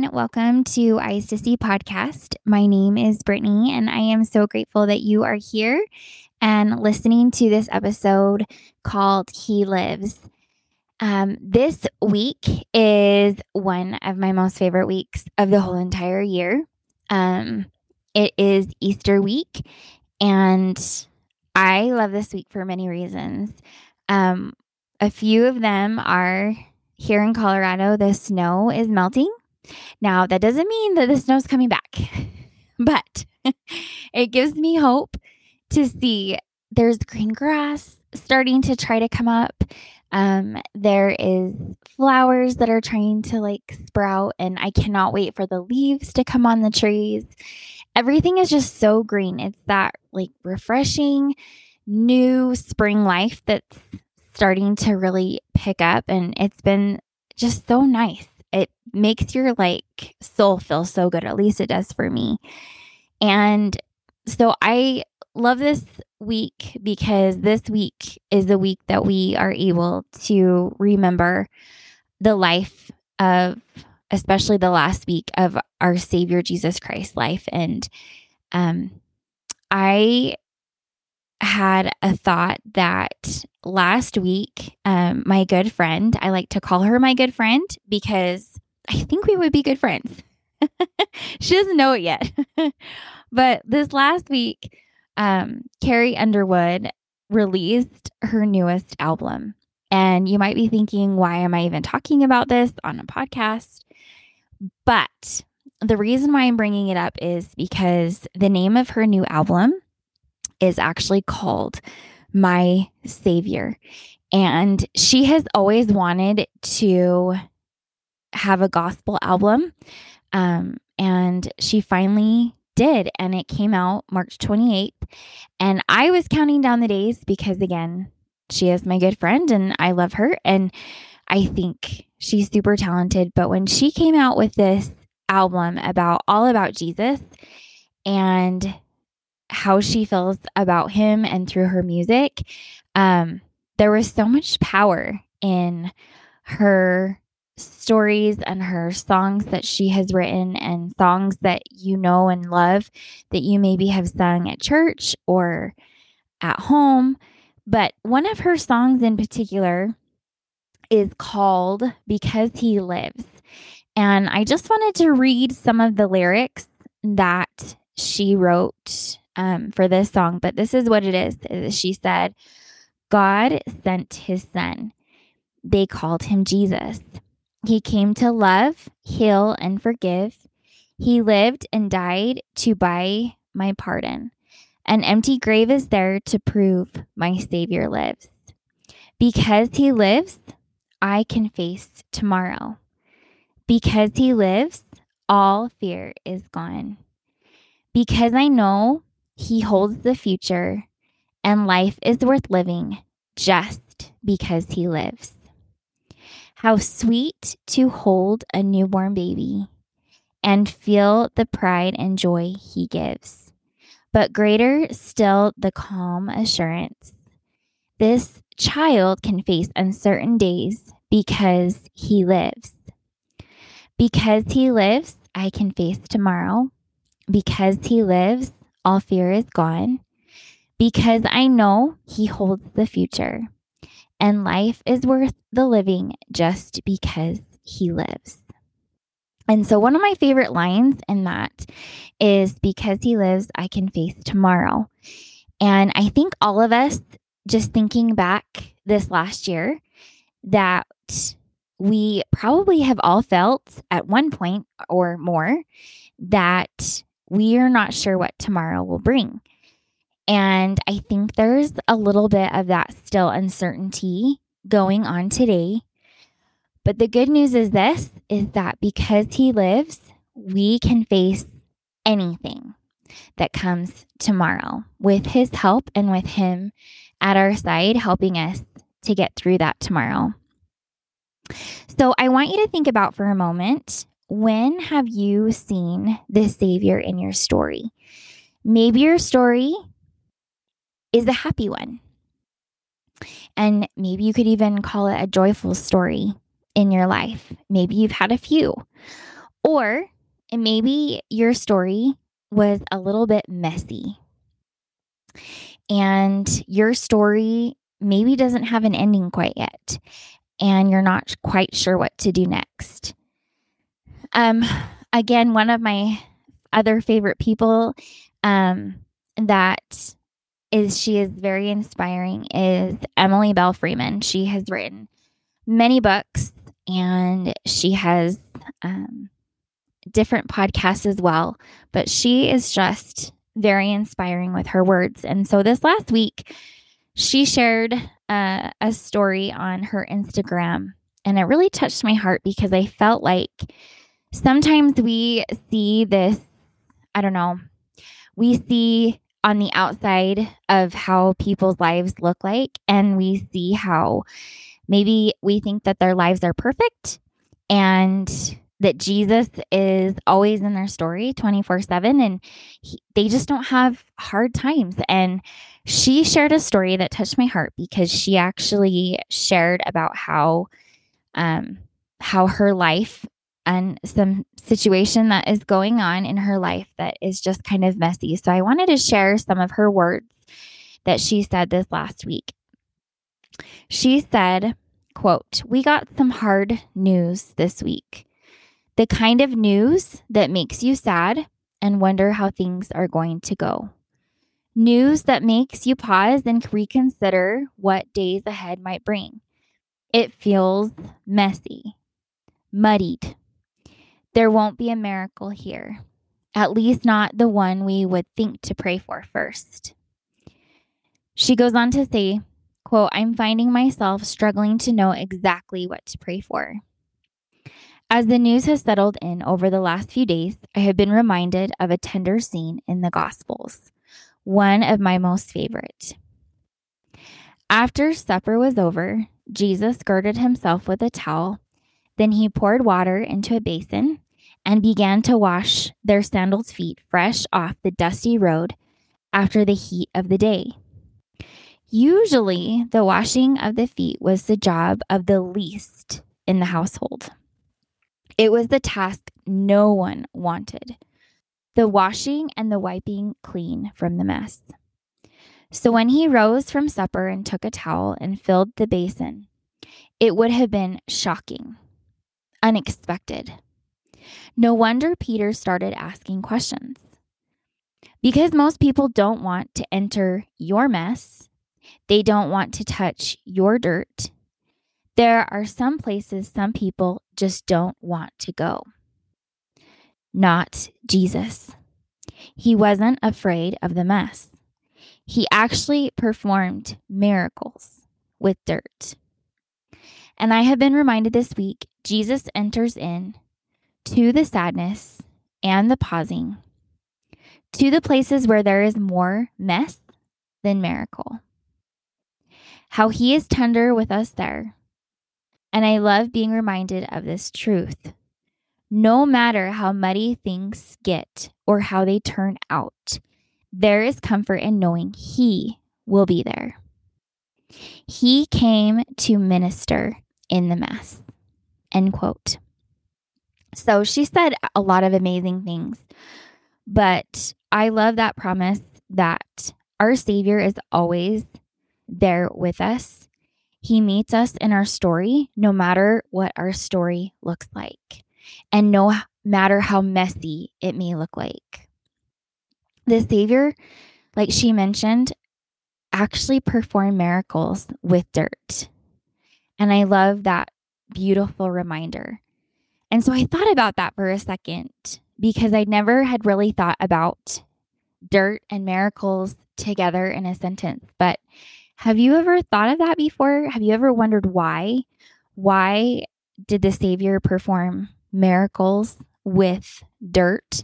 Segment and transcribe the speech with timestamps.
[0.00, 0.14] everyone.
[0.14, 2.36] Welcome to Eyes to See podcast.
[2.44, 5.84] My name is Brittany, and I am so grateful that you are here
[6.40, 8.46] and listening to this episode
[8.82, 10.20] called He Lives.
[11.00, 16.64] Um, this week is one of my most favorite weeks of the whole entire year.
[17.10, 17.66] Um,
[18.14, 19.66] it is Easter week,
[20.20, 20.78] and
[21.54, 23.52] I love this week for many reasons.
[24.08, 24.54] Um,
[25.00, 26.54] a few of them are
[26.96, 29.32] here in Colorado, the snow is melting.
[30.00, 31.96] Now, that doesn't mean that the snow's coming back,
[32.78, 33.26] but
[34.14, 35.16] it gives me hope
[35.70, 36.38] to see
[36.70, 39.64] there's green grass starting to try to come up.
[40.12, 41.54] Um, there is
[41.96, 46.24] flowers that are trying to like sprout, and I cannot wait for the leaves to
[46.24, 47.24] come on the trees.
[47.94, 49.38] Everything is just so green.
[49.38, 51.34] It's that like refreshing
[51.86, 53.78] new spring life that's
[54.34, 57.00] starting to really pick up, and it's been
[57.36, 58.29] just so nice.
[58.52, 61.24] It makes your like soul feel so good.
[61.24, 62.38] At least it does for me.
[63.20, 63.76] And
[64.26, 65.84] so I love this
[66.18, 71.46] week because this week is the week that we are able to remember
[72.20, 73.60] the life of,
[74.10, 77.48] especially the last week of our Savior Jesus Christ life.
[77.52, 77.88] And
[78.52, 79.00] um,
[79.70, 80.34] I
[81.40, 86.98] had a thought that last week, um, my good friend, I like to call her
[86.98, 90.22] my good friend because I think we would be good friends.
[91.40, 92.32] she doesn't know it yet.
[93.32, 94.76] but this last week,
[95.16, 96.90] um, Carrie Underwood
[97.30, 99.54] released her newest album.
[99.90, 103.84] And you might be thinking, why am I even talking about this on a podcast?
[104.84, 105.42] But
[105.80, 109.74] the reason why I'm bringing it up is because the name of her new album
[110.60, 111.80] is actually called
[112.32, 113.76] My Savior.
[114.32, 117.34] And she has always wanted to
[118.32, 119.72] have a gospel album.
[120.32, 123.10] Um, and she finally did.
[123.18, 124.92] And it came out March 28th.
[125.58, 128.12] And I was counting down the days because, again,
[128.50, 130.36] she is my good friend and I love her.
[130.44, 130.72] And
[131.26, 133.32] I think she's super talented.
[133.34, 134.92] But when she came out with this
[135.28, 137.20] album about all about Jesus
[138.04, 138.74] and
[139.50, 142.42] how she feels about him and through her music,
[142.94, 143.40] um,
[143.78, 145.90] there was so much power in
[146.42, 147.20] her
[147.56, 152.90] stories and her songs that she has written and songs that you know and love
[153.30, 155.74] that you maybe have sung at church or
[156.40, 157.16] at home.
[157.66, 159.94] But one of her songs in particular
[160.88, 163.24] is called Because He Lives.
[163.96, 166.68] And I just wanted to read some of the lyrics
[167.02, 171.76] that she wrote um, for this song, but this is what it is.
[171.78, 172.34] She said,
[173.10, 174.92] God sent his son.
[175.62, 177.00] They called him Jesus.
[177.66, 180.36] He came to love, heal, and forgive.
[180.98, 184.30] He lived and died to buy my pardon.
[184.86, 188.28] An empty grave is there to prove my Savior lives.
[189.18, 190.38] Because he lives,
[191.02, 192.78] I can face tomorrow.
[193.66, 194.84] Because he lives,
[195.28, 196.96] all fear is gone.
[197.92, 199.02] Because I know
[199.40, 200.84] he holds the future,
[201.42, 202.98] and life is worth living
[203.36, 205.32] just because he lives.
[206.56, 209.66] How sweet to hold a newborn baby
[210.42, 213.50] and feel the pride and joy he gives.
[214.12, 217.14] But greater still the calm assurance.
[217.98, 222.74] This child can face uncertain days because he lives.
[223.96, 226.70] Because he lives, I can face tomorrow.
[227.30, 228.52] Because he lives,
[228.84, 230.00] all fear is gone
[230.78, 233.42] because I know He holds the future
[234.18, 238.38] and life is worth the living just because He lives.
[239.48, 241.66] And so, one of my favorite lines in that
[242.20, 244.88] is because He lives, I can face tomorrow.
[245.60, 247.00] And I think all of us,
[247.48, 249.80] just thinking back this last year,
[250.44, 250.86] that
[251.78, 255.62] we probably have all felt at one point or more
[256.18, 259.40] that we are not sure what tomorrow will bring.
[260.28, 265.80] And I think there's a little bit of that still uncertainty going on today.
[266.84, 270.00] But the good news is this is that because he lives,
[270.34, 271.46] we can face
[272.04, 272.74] anything
[273.36, 276.72] that comes tomorrow with his help and with him
[277.20, 278.64] at our side helping us
[279.02, 280.32] to get through that tomorrow.
[281.98, 286.48] So I want you to think about for a moment when have you seen the
[286.48, 287.90] Savior in your story?
[288.64, 289.74] Maybe your story
[291.12, 292.00] is a happy one.
[293.56, 296.32] And maybe you could even call it a joyful story
[296.76, 297.52] in your life.
[297.68, 298.74] Maybe you've had a few.
[299.64, 300.06] Or
[300.52, 302.14] maybe your story
[302.52, 304.16] was a little bit messy
[305.88, 309.98] and your story maybe doesn't have an ending quite yet
[310.60, 313.14] and you're not quite sure what to do next.
[314.32, 314.64] Um
[315.12, 316.22] again, one of my
[316.72, 317.94] other favorite people
[318.42, 319.00] um
[319.36, 320.14] that
[320.70, 324.20] is she is very inspiring is Emily Belle Freeman.
[324.20, 325.08] She has written
[325.66, 326.52] many books
[326.86, 328.38] and she has
[328.82, 329.30] um,
[330.10, 331.56] different podcasts as well,
[331.92, 335.24] but she is just very inspiring with her words.
[335.24, 336.52] And so this last week,
[337.14, 337.92] she shared
[338.28, 340.88] uh, a story on her Instagram,
[341.24, 343.50] and it really touched my heart because I felt like
[344.32, 346.38] sometimes we see this,
[347.14, 347.60] I don't know,
[348.36, 354.22] we see on the outside of how people's lives look like, and we see how
[354.88, 357.18] maybe we think that their lives are perfect
[357.68, 362.40] and that Jesus is always in their story 24 7 and
[362.80, 364.96] he, they just don't have hard times.
[365.08, 365.42] And
[365.84, 370.66] she shared a story that touched my heart because she actually shared about how,
[371.34, 371.78] um,
[372.20, 373.26] how her life
[373.66, 377.98] and some situation that is going on in her life that is just kind of
[377.98, 378.36] messy.
[378.36, 380.32] So I wanted to share some of her words
[381.04, 382.52] that she said this last week.
[383.88, 384.74] She said,
[385.14, 388.26] quote, "We got some hard news this week.
[388.96, 391.46] The kind of news that makes you sad
[391.82, 393.90] and wonder how things are going to go.
[394.74, 399.40] News that makes you pause and reconsider what days ahead might bring.
[400.12, 400.92] It feels
[401.26, 401.96] messy,
[402.72, 403.36] muddied,
[404.34, 405.98] there won't be a miracle here,
[406.54, 409.94] at least not the one we would think to pray for first.
[411.34, 412.40] She goes on to say,
[412.84, 416.76] quote, I'm finding myself struggling to know exactly what to pray for.
[418.12, 421.70] As the news has settled in over the last few days, I have been reminded
[421.78, 423.92] of a tender scene in the Gospels,
[424.42, 426.14] one of my most favorite.
[427.68, 431.60] After supper was over, Jesus girded himself with a towel
[432.20, 434.20] then he poured water into a basin
[434.62, 438.74] and began to wash their sandaled feet fresh off the dusty road
[439.32, 440.72] after the heat of the day.
[441.88, 447.30] Usually, the washing of the feet was the job of the least in the household.
[448.36, 450.98] It was the task no one wanted
[451.74, 454.60] the washing and the wiping clean from the mess.
[455.70, 459.46] So when he rose from supper and took a towel and filled the basin,
[460.18, 461.76] it would have been shocking
[462.62, 463.52] unexpected.
[464.56, 466.98] No wonder Peter started asking questions.
[468.22, 471.48] Because most people don't want to enter your mess,
[472.08, 474.30] they don't want to touch your dirt.
[475.16, 478.82] There are some places some people just don't want to go.
[480.32, 481.74] Not Jesus.
[482.56, 484.48] He wasn't afraid of the mess.
[485.26, 488.02] He actually performed miracles
[488.38, 489.14] with dirt.
[490.36, 493.34] And I have been reminded this week Jesus enters in
[494.06, 495.22] to the sadness
[495.62, 496.56] and the pausing,
[497.72, 499.98] to the places where there is more mess
[500.62, 501.40] than miracle.
[502.90, 504.74] How he is tender with us there.
[505.72, 508.12] And I love being reminded of this truth.
[508.90, 513.20] No matter how muddy things get or how they turn out,
[513.72, 516.80] there is comfort in knowing he will be there.
[517.68, 520.16] He came to minister
[520.48, 521.22] in the mess.
[521.92, 522.58] End quote.
[523.74, 525.98] So she said a lot of amazing things,
[526.86, 528.80] but I love that promise
[529.10, 531.44] that our Savior is always
[532.08, 533.28] there with us.
[533.80, 538.24] He meets us in our story, no matter what our story looks like,
[538.72, 541.88] and no matter how messy it may look like.
[543.06, 543.74] The Savior,
[544.36, 545.32] like she mentioned,
[546.12, 548.88] actually performed miracles with dirt.
[549.78, 550.70] And I love that
[551.12, 552.40] beautiful reminder.
[553.10, 554.90] And so I thought about that for a second
[555.38, 557.62] because I never had really thought about
[558.28, 561.04] dirt and miracles together in a sentence.
[561.18, 561.40] But
[561.96, 563.68] have you ever thought of that before?
[563.68, 565.02] Have you ever wondered why?
[565.54, 566.24] Why
[566.66, 570.82] did the Savior perform miracles with dirt?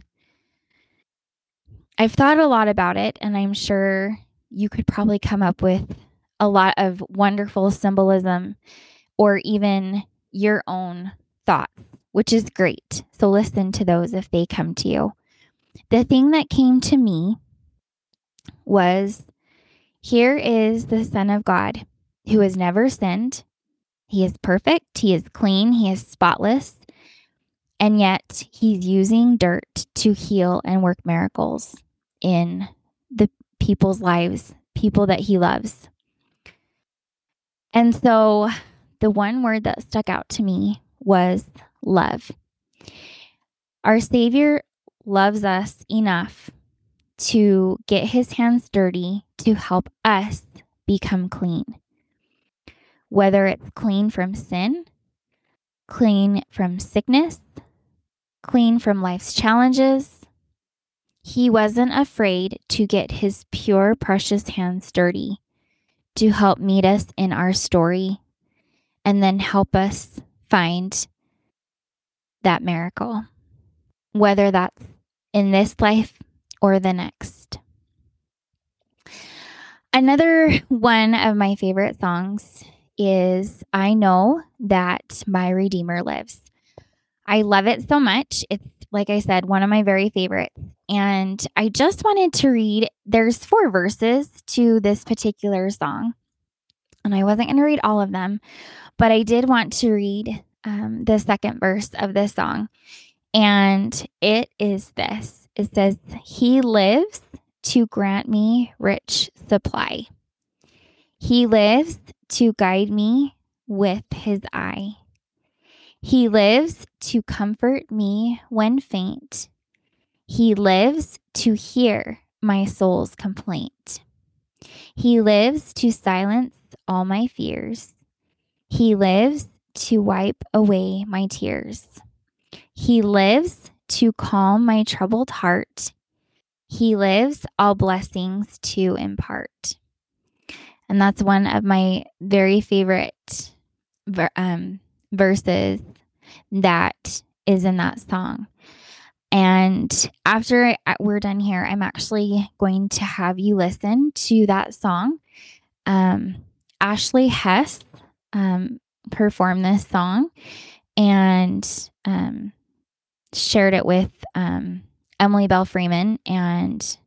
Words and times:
I've 1.97 2.13
thought 2.13 2.37
a 2.37 2.47
lot 2.47 2.67
about 2.67 2.97
it, 2.97 3.17
and 3.21 3.35
I'm 3.35 3.53
sure 3.53 4.19
you 4.49 4.69
could 4.69 4.85
probably 4.85 5.17
come 5.17 5.41
up 5.41 5.61
with 5.61 5.95
a 6.39 6.47
lot 6.47 6.75
of 6.77 7.03
wonderful 7.09 7.71
symbolism 7.71 8.55
or 9.17 9.41
even 9.43 10.03
your 10.37 10.63
own 10.67 11.13
thoughts, 11.45 11.81
which 12.11 12.31
is 12.31 12.49
great. 12.49 13.03
So 13.11 13.29
listen 13.29 13.71
to 13.73 13.85
those 13.85 14.13
if 14.13 14.29
they 14.29 14.45
come 14.45 14.75
to 14.75 14.87
you. 14.87 15.13
The 15.89 16.03
thing 16.03 16.31
that 16.31 16.49
came 16.49 16.81
to 16.81 16.97
me 16.97 17.37
was 18.65 19.23
here 20.01 20.37
is 20.37 20.87
the 20.87 21.03
Son 21.03 21.29
of 21.29 21.43
God 21.43 21.85
who 22.29 22.41
has 22.41 22.55
never 22.55 22.89
sinned. 22.89 23.43
He 24.07 24.23
is 24.23 24.37
perfect, 24.41 24.99
he 24.99 25.13
is 25.13 25.23
clean, 25.33 25.73
he 25.73 25.91
is 25.91 26.05
spotless. 26.05 26.77
And 27.79 27.99
yet 27.99 28.45
he's 28.51 28.85
using 28.85 29.37
dirt 29.37 29.85
to 29.95 30.13
heal 30.13 30.61
and 30.65 30.81
work 30.81 30.97
miracles 31.05 31.75
in 32.21 32.67
the 33.11 33.29
people's 33.59 34.01
lives, 34.01 34.55
people 34.75 35.05
that 35.07 35.21
he 35.21 35.37
loves. 35.37 35.89
And 37.73 37.95
so 37.95 38.49
the 38.99 39.09
one 39.09 39.43
word 39.43 39.63
that 39.63 39.83
stuck 39.83 40.09
out 40.09 40.27
to 40.29 40.43
me 40.43 40.81
was 40.99 41.45
love. 41.81 42.31
Our 43.83 43.99
Savior 43.99 44.63
loves 45.05 45.43
us 45.43 45.85
enough 45.89 46.51
to 47.17 47.77
get 47.87 48.05
his 48.05 48.33
hands 48.33 48.69
dirty 48.69 49.23
to 49.39 49.55
help 49.55 49.89
us 50.03 50.43
become 50.85 51.29
clean. 51.29 51.65
Whether 53.09 53.45
it's 53.45 53.69
clean 53.73 54.09
from 54.09 54.35
sin, 54.35 54.85
clean 55.87 56.43
from 56.51 56.79
sickness, 56.79 57.39
clean 58.43 58.79
from 58.79 59.01
life's 59.01 59.33
challenges, 59.33 60.21
he 61.23 61.49
wasn't 61.49 61.93
afraid 61.93 62.59
to 62.69 62.85
get 62.85 63.11
his 63.11 63.45
pure, 63.51 63.95
precious 63.95 64.49
hands 64.49 64.91
dirty 64.91 65.37
to 66.15 66.29
help 66.31 66.59
meet 66.59 66.85
us 66.85 67.07
in 67.17 67.31
our 67.31 67.53
story 67.53 68.19
and 69.07 69.23
then 69.23 69.39
help 69.39 69.73
us 69.73 70.19
find 70.49 71.07
that 72.43 72.61
miracle, 72.61 73.23
whether 74.11 74.51
that's 74.51 74.83
in 75.31 75.51
this 75.51 75.77
life 75.79 76.13
or 76.61 76.77
the 76.77 76.91
next. 76.91 77.57
Another 79.93 80.59
one 80.67 81.15
of 81.15 81.37
my 81.37 81.55
favorite 81.55 81.97
songs 82.01 82.65
is 82.97 83.63
I 83.71 83.93
Know 83.93 84.41
That 84.59 85.23
My 85.25 85.51
Redeemer 85.51 86.03
Lives. 86.03 86.41
I 87.25 87.43
love 87.43 87.65
it 87.65 87.87
so 87.87 88.01
much. 88.01 88.43
It's, 88.49 88.67
like 88.91 89.09
I 89.09 89.19
said, 89.19 89.45
one 89.45 89.63
of 89.63 89.69
my 89.69 89.83
very 89.83 90.09
favorites. 90.09 90.59
And 90.89 91.41
I 91.55 91.69
just 91.69 92.03
wanted 92.03 92.33
to 92.41 92.49
read, 92.49 92.89
there's 93.05 93.37
four 93.37 93.71
verses 93.71 94.29
to 94.47 94.81
this 94.81 95.05
particular 95.05 95.69
song. 95.69 96.13
And 97.05 97.15
I 97.15 97.23
wasn't 97.23 97.47
going 97.47 97.57
to 97.57 97.63
read 97.63 97.79
all 97.85 98.01
of 98.01 98.11
them, 98.11 98.41
but 98.97 99.11
I 99.11 99.23
did 99.23 99.47
want 99.47 99.73
to 99.73 99.91
read 99.91 100.43
um, 100.63 101.03
the 101.05 101.19
second 101.19 101.59
verse 101.59 101.91
of 101.97 102.13
this 102.13 102.33
song. 102.33 102.69
And 103.33 104.07
it 104.21 104.49
is 104.59 104.91
this 104.91 105.47
it 105.55 105.73
says, 105.73 105.97
He 106.23 106.61
lives 106.61 107.21
to 107.63 107.87
grant 107.87 108.29
me 108.29 108.73
rich 108.79 109.29
supply. 109.49 110.07
He 111.19 111.47
lives 111.47 111.99
to 112.29 112.53
guide 112.53 112.89
me 112.89 113.35
with 113.67 114.03
his 114.13 114.41
eye. 114.53 114.97
He 115.99 116.29
lives 116.29 116.85
to 117.01 117.23
comfort 117.23 117.91
me 117.91 118.39
when 118.49 118.79
faint. 118.79 119.49
He 120.27 120.53
lives 120.53 121.19
to 121.35 121.53
hear 121.53 122.19
my 122.41 122.65
soul's 122.65 123.15
complaint. 123.15 124.01
He 124.95 125.19
lives 125.21 125.73
to 125.73 125.91
silence 125.91 126.55
all 126.87 127.03
my 127.03 127.27
fears. 127.27 127.93
He 128.69 128.95
lives 128.95 129.47
to 129.75 130.01
wipe 130.01 130.43
away 130.53 131.05
my 131.05 131.27
tears. 131.27 131.87
He 132.73 133.01
lives 133.01 133.71
to 133.89 134.13
calm 134.13 134.65
my 134.65 134.83
troubled 134.83 135.29
heart. 135.29 135.93
He 136.67 136.95
lives 136.95 137.45
all 137.57 137.75
blessings 137.75 138.57
to 138.59 138.95
impart. 138.95 139.77
And 140.89 141.01
that's 141.01 141.23
one 141.23 141.47
of 141.47 141.63
my 141.63 142.05
very 142.21 142.61
favorite 142.61 143.51
um, 144.35 144.79
verses 145.11 145.81
that 146.51 147.21
is 147.45 147.65
in 147.65 147.77
that 147.77 147.99
song. 147.99 148.47
And 149.31 150.09
after 150.25 150.75
we're 150.99 151.19
done 151.19 151.39
here, 151.39 151.65
I'm 151.65 151.81
actually 151.81 152.49
going 152.57 152.89
to 152.89 153.03
have 153.03 153.39
you 153.39 153.55
listen 153.55 154.11
to 154.13 154.45
that 154.47 154.73
song. 154.73 155.19
Um, 155.85 156.37
Ashley 156.79 157.27
Hess 157.27 157.79
um, 158.37 158.79
performed 159.09 159.65
this 159.65 159.87
song 159.87 160.29
and 160.95 161.89
um, 162.05 162.53
shared 163.33 163.73
it 163.73 163.85
with 163.85 164.11
um, 164.35 164.83
Emily 165.19 165.47
Belle 165.47 165.65
Freeman. 165.65 166.19
And 166.25 166.97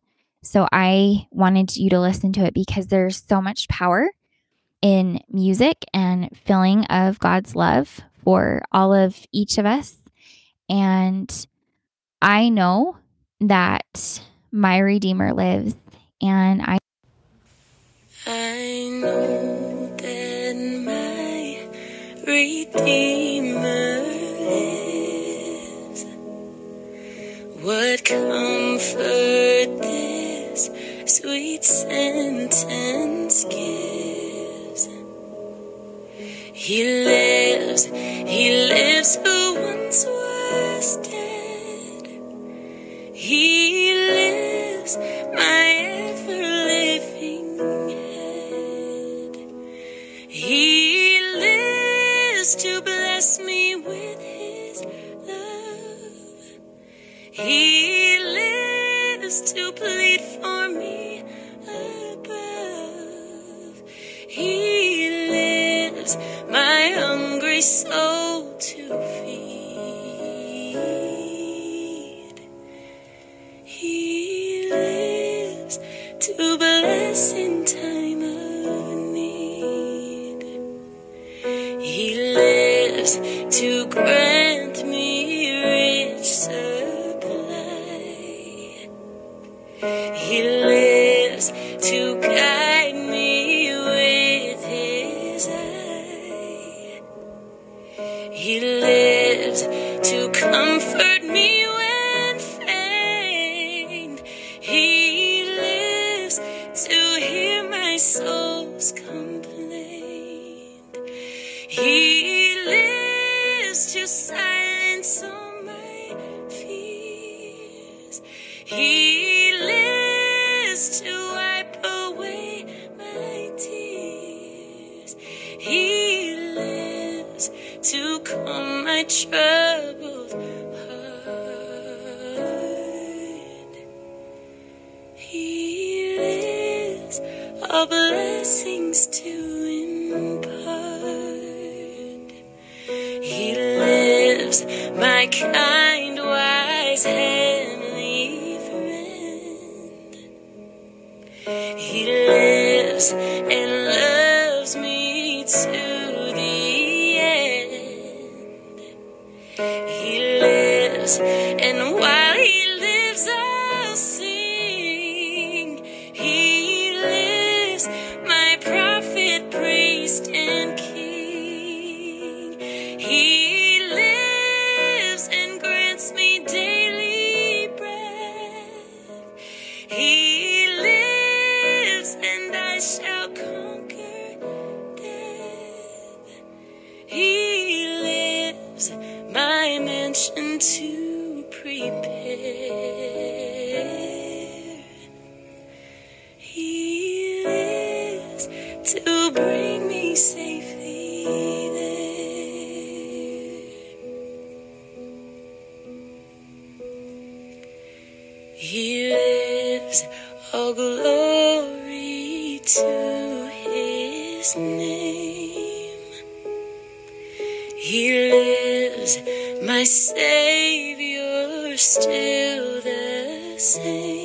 so 0.43 0.67
I 0.73 1.29
wanted 1.31 1.77
you 1.77 1.89
to 1.91 2.01
listen 2.01 2.33
to 2.33 2.45
it 2.45 2.55
because 2.55 2.89
there's 2.89 3.23
so 3.29 3.41
much 3.41 3.69
power 3.69 4.11
in 4.83 5.21
music 5.31 5.85
and 5.95 6.31
feeling 6.45 6.85
of 6.87 7.21
God's 7.21 7.55
love 7.55 8.01
for 8.25 8.63
all 8.73 8.93
of 8.93 9.17
each 9.33 9.57
of 9.59 9.67
us. 9.67 9.97
And 10.69 11.47
I 12.21 12.49
know 12.49 12.97
that 13.41 14.21
my 14.51 14.79
Redeemer 14.79 15.33
lives, 15.33 15.75
and 16.21 16.63
I. 16.63 16.79
I 18.27 18.89
know 19.01 19.20
Redeemer 22.41 24.01
lives. 24.49 26.05
What 27.61 28.03
comfort 28.03 29.69
this 29.83 30.71
sweet 31.05 31.63
sentence 31.63 33.45
gives. 33.45 34.89
He 36.55 37.05
lives, 37.05 37.85
he 37.85 38.69
lives 38.69 39.17
who 39.17 39.55
once 39.61 40.07
was 40.07 40.97
dead. 40.97 41.20
To 76.41 76.57
bless 76.57 76.80
soul's 108.81 108.93
complaint. 108.93 109.47
He 111.69 112.10
my 144.51 145.29
kind, 145.31 146.00
He 208.61 209.09
lives, 209.09 210.05
all 210.53 210.75
glory 210.75 212.61
to 212.63 213.51
his 213.65 214.55
name. 214.55 215.97
He 217.75 218.31
lives, 218.31 219.17
my 219.63 219.85
Savior, 219.85 221.75
still 221.79 222.83
the 222.83 223.55
same. 223.57 224.20